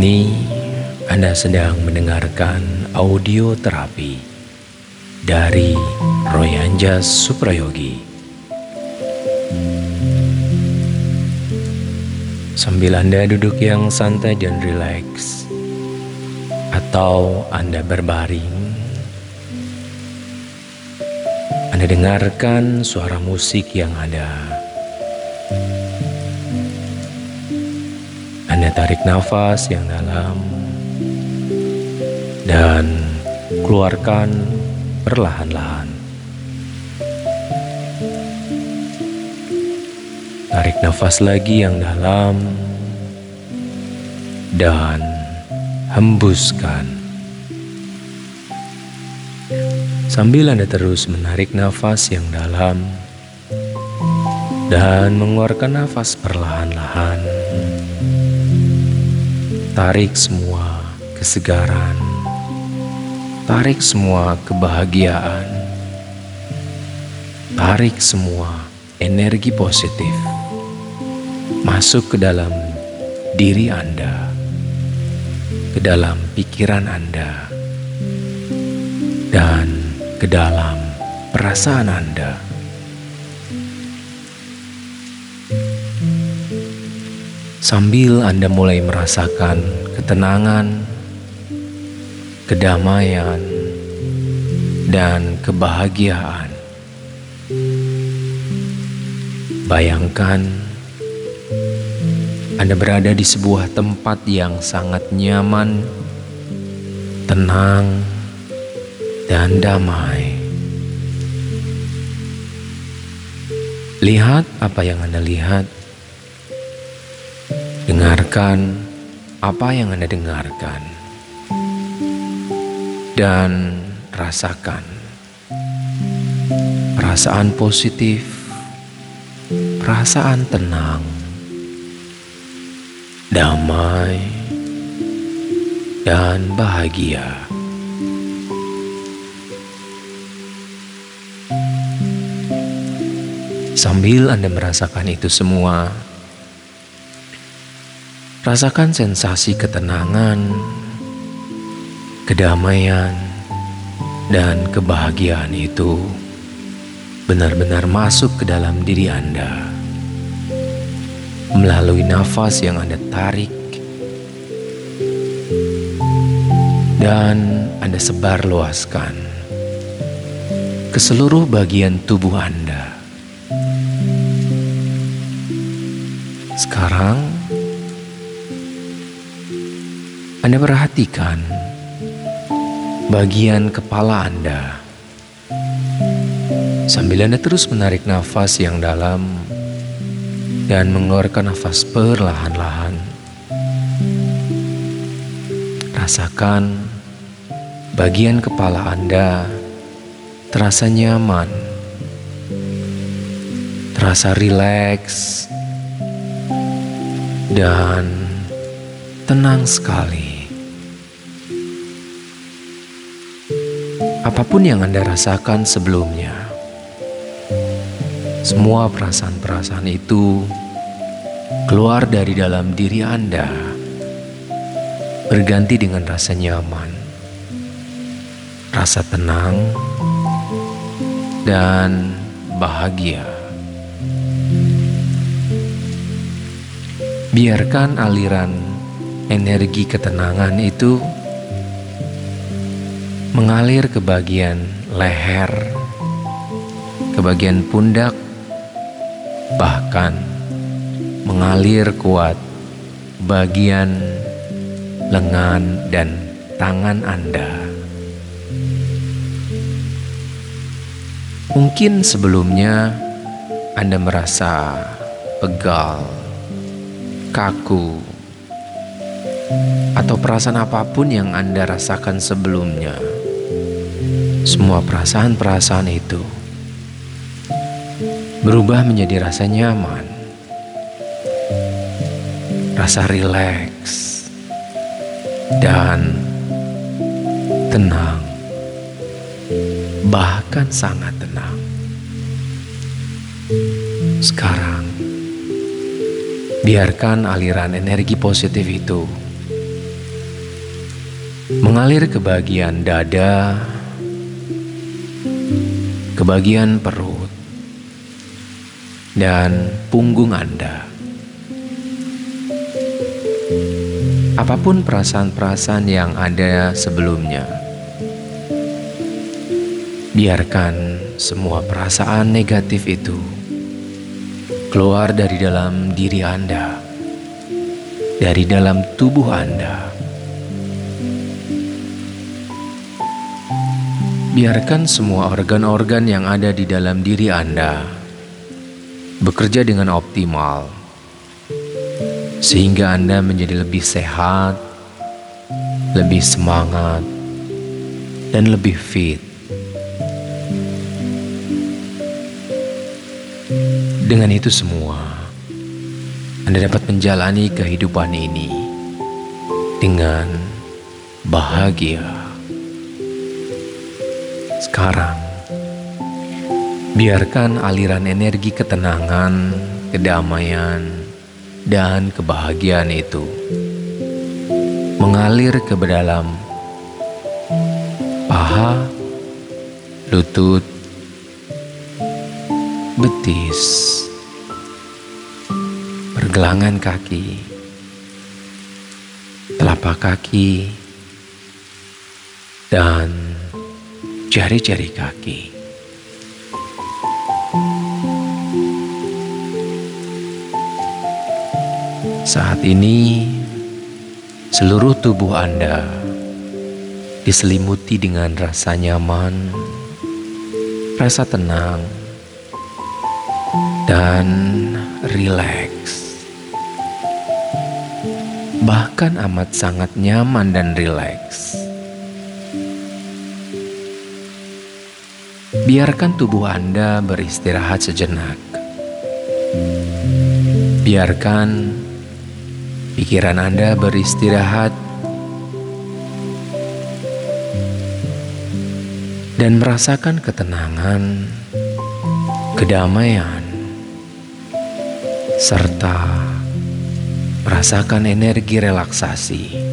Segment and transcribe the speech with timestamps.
[0.00, 0.32] Ini
[1.12, 4.16] Anda sedang mendengarkan audio terapi
[5.28, 5.76] dari
[6.32, 8.00] Roy Anjas Suprayogi.
[12.56, 15.44] Sambil Anda duduk yang santai dan rileks,
[16.72, 18.56] atau Anda berbaring,
[21.76, 24.48] Anda dengarkan suara musik yang ada.
[28.60, 30.36] Anda tarik nafas yang dalam
[32.44, 32.92] dan
[33.64, 34.28] keluarkan
[35.00, 35.88] perlahan-lahan.
[40.52, 42.36] Tarik nafas lagi yang dalam
[44.52, 45.00] dan
[45.96, 46.84] hembuskan.
[50.12, 52.76] Sambil Anda terus menarik nafas yang dalam
[54.68, 57.40] dan mengeluarkan nafas perlahan-lahan.
[59.70, 60.82] Tarik semua
[61.14, 61.94] kesegaran,
[63.46, 65.46] tarik semua kebahagiaan,
[67.54, 68.66] tarik semua
[68.98, 70.10] energi positif.
[71.62, 72.50] Masuk ke dalam
[73.38, 74.34] diri Anda,
[75.70, 77.46] ke dalam pikiran Anda,
[79.30, 79.70] dan
[80.18, 80.82] ke dalam
[81.30, 82.49] perasaan Anda.
[87.70, 89.62] Sambil Anda mulai merasakan
[89.94, 90.82] ketenangan,
[92.50, 93.38] kedamaian,
[94.90, 96.50] dan kebahagiaan.
[99.70, 100.50] Bayangkan
[102.58, 105.86] Anda berada di sebuah tempat yang sangat nyaman,
[107.30, 108.02] tenang,
[109.30, 110.42] dan damai.
[114.02, 115.79] Lihat apa yang Anda lihat.
[117.90, 118.86] Dengarkan
[119.42, 120.78] apa yang Anda dengarkan.
[123.18, 123.82] Dan
[124.14, 124.86] rasakan
[126.94, 128.22] perasaan positif,
[129.82, 131.02] perasaan tenang,
[133.34, 134.22] damai,
[136.06, 137.42] dan bahagia.
[143.74, 145.90] Sambil Anda merasakan itu semua,
[148.40, 150.40] rasakan sensasi ketenangan,
[152.24, 153.12] kedamaian,
[154.32, 156.00] dan kebahagiaan itu
[157.28, 159.68] benar-benar masuk ke dalam diri Anda
[161.52, 163.52] melalui nafas yang Anda tarik
[166.96, 169.20] dan Anda sebar luaskan
[170.90, 172.96] ke seluruh bagian tubuh Anda.
[176.56, 177.29] Sekarang,
[180.40, 181.36] Anda perhatikan
[183.12, 184.80] bagian kepala Anda.
[186.88, 189.36] Sambil Anda terus menarik nafas yang dalam
[190.64, 192.96] dan mengeluarkan nafas perlahan-lahan.
[195.92, 196.88] Rasakan
[197.92, 199.44] bagian kepala Anda
[200.48, 201.52] terasa nyaman,
[203.92, 205.44] terasa rileks,
[207.52, 208.08] dan
[209.30, 210.29] tenang sekali.
[214.20, 216.36] Apa pun yang Anda rasakan sebelumnya,
[218.44, 220.44] semua perasaan-perasaan itu
[221.64, 223.48] keluar dari dalam diri Anda,
[225.32, 226.90] berganti dengan rasa nyaman,
[228.76, 229.56] rasa tenang,
[231.48, 232.12] dan
[232.60, 233.24] bahagia.
[237.32, 238.52] Biarkan aliran
[239.32, 241.19] energi ketenangan itu
[243.30, 245.50] mengalir ke bagian leher,
[247.14, 248.10] ke bagian pundak,
[249.54, 250.18] bahkan
[251.22, 252.34] mengalir kuat
[253.22, 254.02] bagian
[255.14, 256.18] lengan dan
[256.58, 257.50] tangan Anda.
[261.54, 262.98] Mungkin sebelumnya
[263.78, 264.74] Anda merasa
[265.38, 266.02] pegal
[267.30, 267.94] kaku,
[269.94, 273.19] atau perasaan apa pun yang Anda rasakan sebelumnya.
[274.50, 276.18] Semua perasaan-perasaan itu
[278.42, 280.02] berubah menjadi rasa nyaman,
[282.74, 284.26] rasa rileks,
[285.62, 286.18] dan
[287.70, 288.18] tenang,
[290.10, 291.54] bahkan sangat tenang.
[294.18, 294.90] Sekarang,
[296.60, 299.08] Biarkan aliran energi positif itu
[301.64, 303.56] mengalir ke bagian dada,
[306.20, 307.32] ke bagian perut,
[309.16, 310.84] dan punggung Anda.
[314.36, 317.48] Apa pun perasaan-perasaan yang ada sebelumnya,
[320.12, 323.16] biarkan semua perasaan negatif itu
[324.68, 326.84] keluar dari dalam diri Anda,
[328.20, 329.99] dari dalam tubuh Anda.
[334.30, 337.82] Biarkan semua organ-organ yang ada di dalam diri Anda
[339.18, 340.70] bekerja dengan optimal,
[342.38, 344.54] sehingga Anda menjadi lebih sehat,
[345.98, 347.02] lebih semangat,
[348.30, 349.18] dan lebih fit.
[354.06, 355.26] Dengan itu semua,
[356.46, 358.46] Anda dapat menjalani kehidupan ini
[359.82, 360.30] dengan
[361.26, 362.19] bahagia.
[364.60, 365.16] Sekarang,
[366.92, 369.56] biarkan aliran energi ketenangan,
[369.88, 370.84] kedamaian,
[371.64, 373.24] dan kebahagiaan itu
[375.00, 376.28] mengalir ke dalam
[378.28, 378.84] paha,
[380.12, 380.60] lutut,
[383.00, 383.60] betis,
[386.12, 387.40] pergelangan kaki,
[389.56, 390.68] telapak kaki,
[392.68, 393.29] dan
[394.30, 395.40] jari-jari kaki.
[402.22, 403.26] Saat ini,
[404.54, 405.82] seluruh tubuh Anda
[407.26, 409.50] diselimuti dengan rasa nyaman,
[410.94, 411.82] rasa tenang,
[413.90, 414.30] dan
[415.10, 416.22] rileks.
[418.62, 421.69] Bahkan amat sangat nyaman dan rileks.
[425.70, 428.34] Biarkan tubuh Anda beristirahat sejenak.
[430.82, 431.70] Biarkan
[432.98, 434.74] pikiran Anda beristirahat
[439.38, 441.30] dan merasakan ketenangan,
[442.58, 443.46] kedamaian,
[445.38, 446.18] serta
[447.46, 449.69] merasakan energi relaksasi.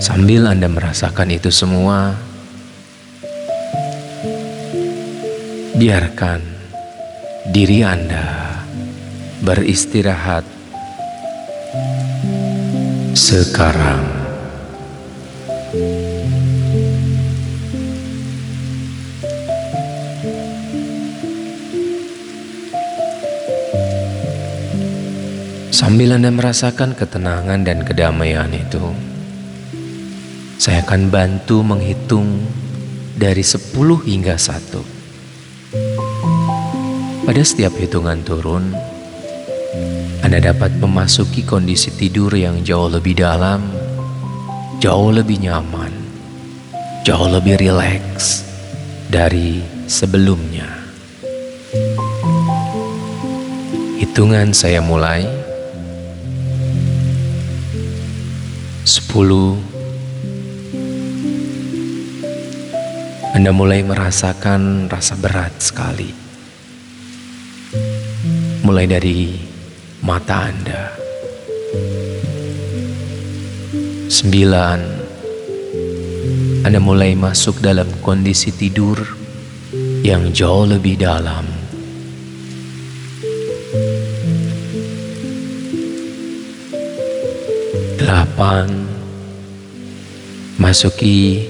[0.00, 2.16] Sambil Anda merasakan itu semua,
[5.76, 6.40] biarkan
[7.52, 8.56] diri Anda
[9.44, 10.48] beristirahat
[13.12, 14.00] sekarang.
[25.70, 29.09] Sambil Anda merasakan ketenangan dan kedamaian itu,
[30.60, 32.44] saya akan bantu menghitung
[33.16, 34.76] dari 10 hingga 1.
[37.24, 38.76] Pada setiap hitungan turun,
[40.20, 43.72] Anda dapat memasuki kondisi tidur yang jauh lebih dalam,
[44.84, 45.96] jauh lebih nyaman,
[47.08, 48.44] jauh lebih rileks
[49.08, 50.68] dari sebelumnya.
[53.96, 55.24] Hitungan saya mulai
[58.84, 59.69] 10
[63.30, 66.10] Anda mulai merasakan rasa berat sekali.
[68.66, 69.38] Mulai dari
[70.02, 70.90] mata Anda.
[74.10, 74.80] Sembilan,
[76.66, 78.98] Anda mulai masuk dalam kondisi tidur
[80.02, 81.46] yang jauh lebih dalam.
[87.94, 88.90] Delapan,
[90.58, 91.46] masuki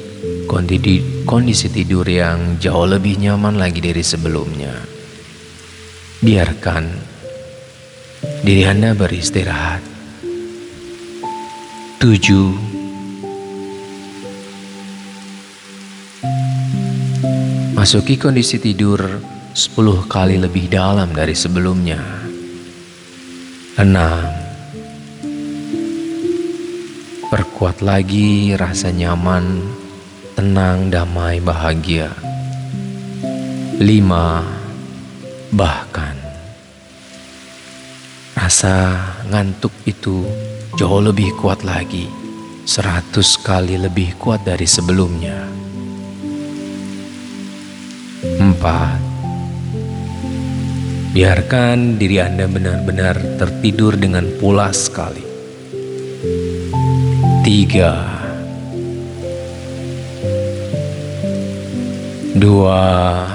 [0.50, 4.74] kondisi, kondisi tidur yang jauh lebih nyaman lagi dari sebelumnya.
[6.18, 6.84] Biarkan
[8.42, 9.78] diri Anda beristirahat.
[12.02, 12.50] Tujuh,
[17.78, 19.22] masuki kondisi tidur
[19.54, 22.02] sepuluh kali lebih dalam dari sebelumnya.
[23.78, 24.26] Enam,
[27.30, 29.79] perkuat lagi rasa nyaman
[30.40, 32.08] tenang, damai, bahagia.
[33.76, 34.40] Lima,
[35.52, 36.16] bahkan
[38.32, 40.24] rasa ngantuk itu
[40.80, 42.08] jauh lebih kuat lagi,
[42.64, 45.44] seratus kali lebih kuat dari sebelumnya.
[48.40, 48.96] Empat,
[51.12, 55.28] biarkan diri Anda benar-benar tertidur dengan pulas sekali.
[57.44, 58.19] tiga,
[62.40, 63.28] dua,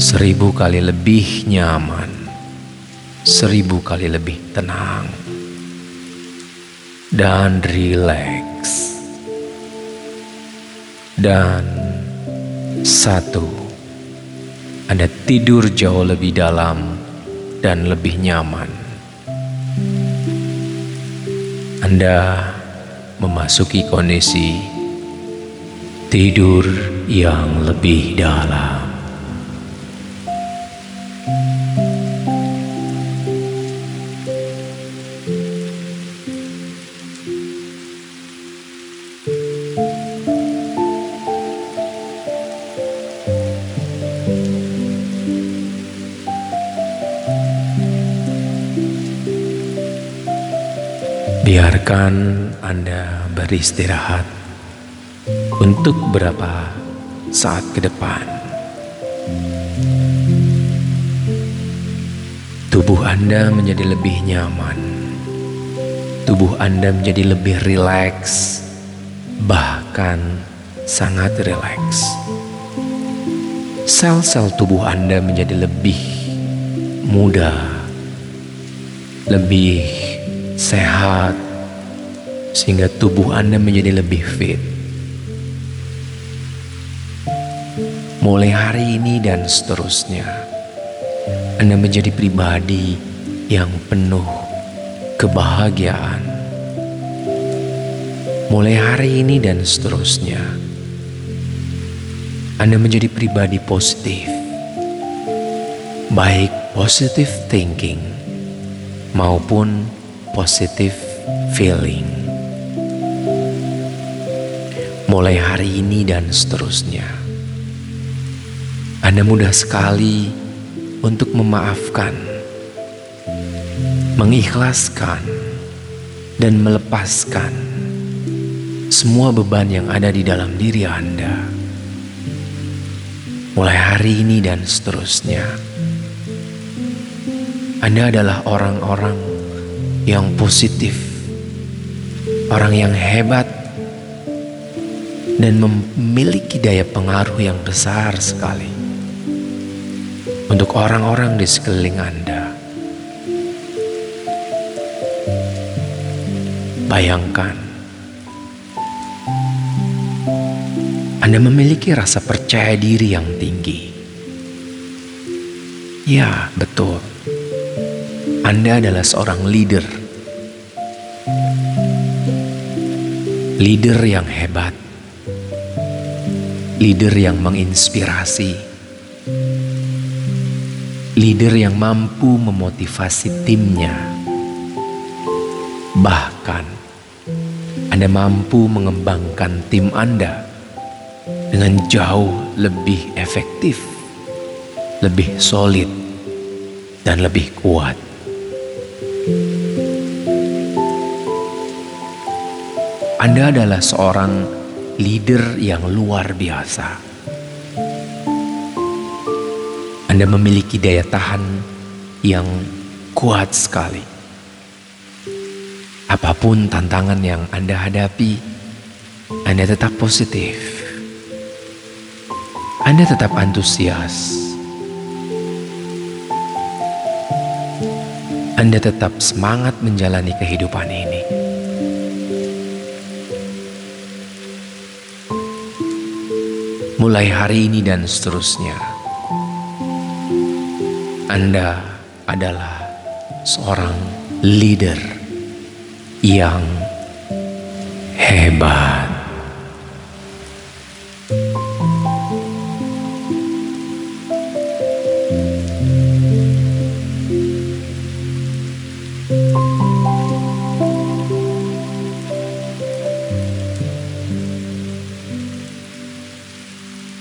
[0.00, 2.08] seribu kali lebih nyaman,
[3.20, 5.04] seribu kali lebih tenang,
[7.12, 8.96] dan rileks,
[11.20, 11.68] dan
[12.80, 13.44] satu,
[14.88, 16.96] Anda tidur jauh lebih dalam
[17.60, 18.72] dan lebih nyaman.
[21.84, 22.40] Anda
[23.20, 24.56] memasuki kondisi
[26.08, 28.80] tidur yang lebih dalam.
[51.44, 52.14] Biarkan
[52.64, 54.24] Anda beristirahat
[55.60, 56.83] untuk beberapa
[57.34, 58.22] saat ke depan.
[62.70, 64.78] Tubuh Anda menjadi lebih nyaman.
[66.30, 68.62] Tubuh Anda menjadi lebih rileks,
[69.50, 70.22] bahkan
[70.86, 72.06] sangat rileks.
[73.84, 75.98] Sel-sel tubuh Anda menjadi lebih
[77.02, 77.50] muda,
[79.26, 79.90] lebih
[80.54, 81.34] sehat,
[82.54, 84.73] sehingga tubuh Anda menjadi lebih fit.
[88.24, 90.24] Mulai hari ini dan seterusnya,
[91.60, 92.96] Anda menjadi pribadi
[93.52, 94.24] yang penuh
[95.20, 96.24] kebahagiaan.
[98.48, 100.40] Mulai hari ini dan seterusnya,
[102.56, 104.24] Anda menjadi pribadi positif,
[106.08, 108.00] baik positive thinking
[109.12, 109.84] maupun
[110.32, 110.96] positive
[111.52, 112.08] feeling.
[115.12, 117.23] Mulai hari ini dan seterusnya,
[119.14, 120.26] Anda mudah sekali
[120.98, 122.18] untuk memaafkan,
[124.18, 125.22] mengikhlaskan,
[126.42, 127.54] dan melepaskan
[128.90, 131.46] semua beban yang ada di dalam diri Anda.
[133.54, 135.46] Mulai hari ini dan seterusnya,
[137.86, 139.14] Anda adalah orang-orang
[140.10, 140.98] yang positif,
[142.50, 143.46] orang yang hebat,
[145.38, 148.73] dan memiliki daya pengaruh yang besar sekali
[150.50, 152.42] untuk orang-orang di sekeliling Anda.
[156.90, 157.56] Bayangkan,
[161.24, 163.92] Anda memiliki rasa percaya diri yang tinggi.
[166.04, 167.00] Ya, betul
[168.44, 169.80] anda adalah seorang leader.
[173.56, 174.76] Leader yang hebat.
[176.76, 178.73] Leader yang menginspirasi.
[181.14, 183.94] Leader yang mampu memotivasi timnya.
[185.94, 186.66] Bahkan
[187.94, 190.42] Anda mampu mengembangkan tim Anda
[191.54, 193.78] dengan jauh lebih efektif,
[195.06, 195.86] lebih solid,
[197.06, 197.94] dan lebih kuat.
[203.22, 204.32] Anda adalah seorang
[204.98, 207.13] leader yang luar biasa.
[210.14, 211.42] Anda memiliki daya tahan
[212.22, 212.46] yang
[213.18, 213.98] kuat sekali.
[216.06, 218.38] Apa pun tantangan yang Anda hadapi,
[219.42, 220.54] Anda tetap positif.
[222.86, 224.38] Anda tetap antusias.
[228.54, 231.22] Anda tetap semangat menjalani kehidupan ini.
[237.02, 238.93] mulai hari ini dan seterusnya.
[241.24, 241.80] Anda
[242.28, 242.84] adalah
[243.48, 243.96] seorang
[244.44, 245.00] leader
[246.20, 246.60] yang
[248.12, 249.08] hebat.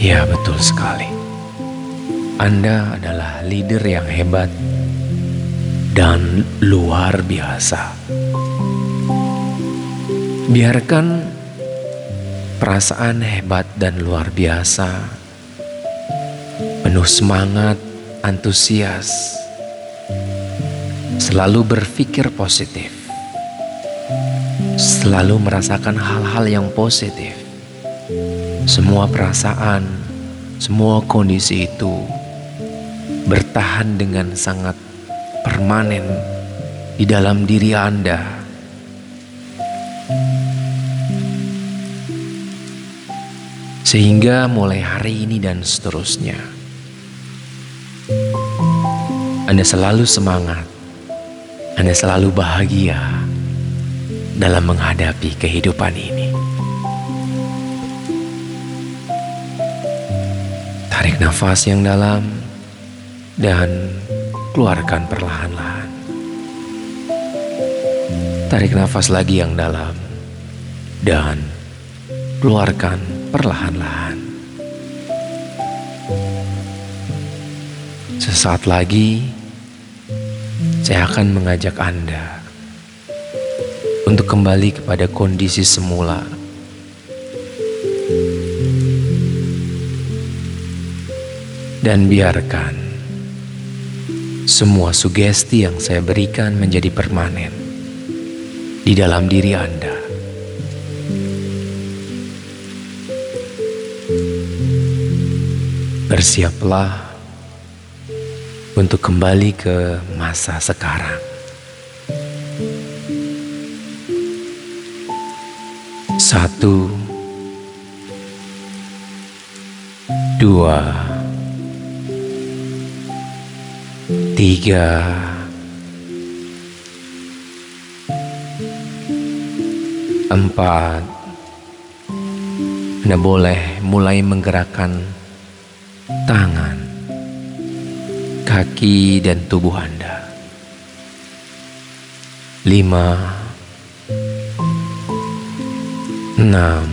[0.04, 1.08] Ya, betul sekali.
[2.36, 3.00] Anda
[3.44, 4.48] leader yang hebat
[5.94, 7.94] dan luar biasa.
[10.50, 11.06] Biarkan
[12.60, 14.90] perasaan hebat dan luar biasa,
[16.84, 17.76] penuh semangat,
[18.24, 19.36] antusias,
[21.20, 23.04] selalu berpikir positif.
[24.74, 27.38] selalu merasakan hal-hal yang positif.
[28.66, 29.86] Semua perasaan,
[30.60, 32.03] semua kondisi itu
[33.24, 34.76] bertahan dengan sangat
[35.44, 36.04] permanen
[37.00, 38.44] di dalam diri Anda.
[43.84, 46.40] Sehingga mulai hari ini dan seterusnya,
[49.46, 50.66] Anda selalu semangat,
[51.78, 52.98] Anda selalu bahagia
[54.34, 56.34] dalam menghadapi kehidupan ini.
[60.90, 62.43] Tarik nafas yang dalam
[63.38, 63.90] dan
[64.54, 65.90] keluarkan perlahan-lahan.
[68.54, 69.98] Tarik nafas lagi yang dalam
[71.02, 71.42] dan
[72.38, 73.02] keluarkan
[73.34, 74.22] perlahan-lahan.
[78.22, 79.26] Sesaat lagi,
[80.86, 82.44] saya akan mengajak Anda
[84.06, 86.22] untuk kembali kepada kondisi semula
[91.82, 92.83] dan biarkan
[94.44, 97.52] semua sugesti yang saya berikan menjadi permanen
[98.84, 99.96] di dalam diri Anda.
[106.12, 106.92] Bersiaplah
[108.76, 109.78] untuk kembali ke
[110.20, 111.20] masa sekarang.
[116.20, 116.92] Satu,
[120.38, 121.13] dua,
[124.34, 125.14] tiga,
[130.34, 131.04] empat.
[133.04, 135.06] Anda boleh mulai menggerakkan
[136.26, 136.78] tangan,
[138.48, 140.26] kaki, dan tubuh Anda.
[142.66, 143.08] Lima,
[146.42, 146.88] enam.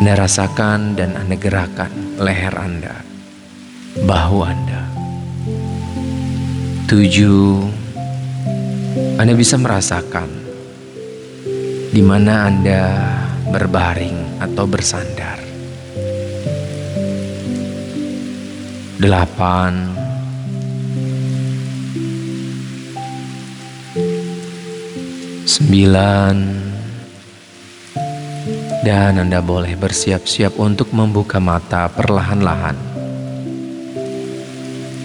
[0.00, 3.04] Anda rasakan dan Anda gerakan leher Anda,
[4.04, 4.69] bahu Anda
[6.90, 7.70] tujuh,
[9.14, 10.26] Anda bisa merasakan
[11.94, 12.82] di mana Anda
[13.46, 15.38] berbaring atau bersandar.
[18.98, 19.72] Delapan,
[25.46, 26.36] sembilan,
[28.82, 32.89] dan Anda boleh bersiap-siap untuk membuka mata perlahan-lahan.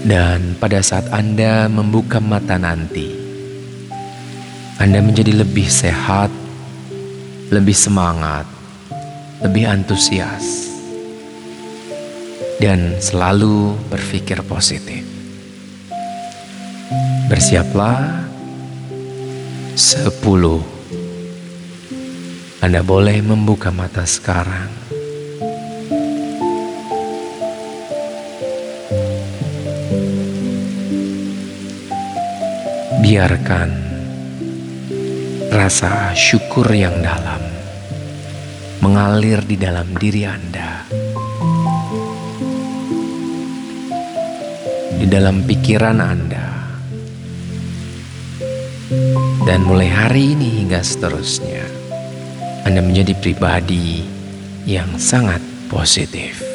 [0.06, 3.10] Dan pada saat Anda membuka mata nanti,
[4.78, 6.30] Anda menjadi lebih sehat,
[7.50, 8.46] lebih semangat,
[9.42, 10.70] lebih antusias,
[12.62, 15.02] dan selalu berpikir positif.
[17.26, 18.30] Bersiaplah,
[19.74, 20.62] sepuluh.
[22.62, 24.70] Anda boleh membuka mata sekarang.
[33.06, 33.70] Biarkan
[35.54, 37.38] rasa syukur yang dalam
[38.82, 40.90] mengalir di dalam diri Anda,
[44.98, 46.50] di dalam pikiran Anda,
[49.46, 51.62] dan mulai hari ini hingga seterusnya,
[52.66, 54.02] Anda menjadi pribadi
[54.66, 56.55] yang sangat positif.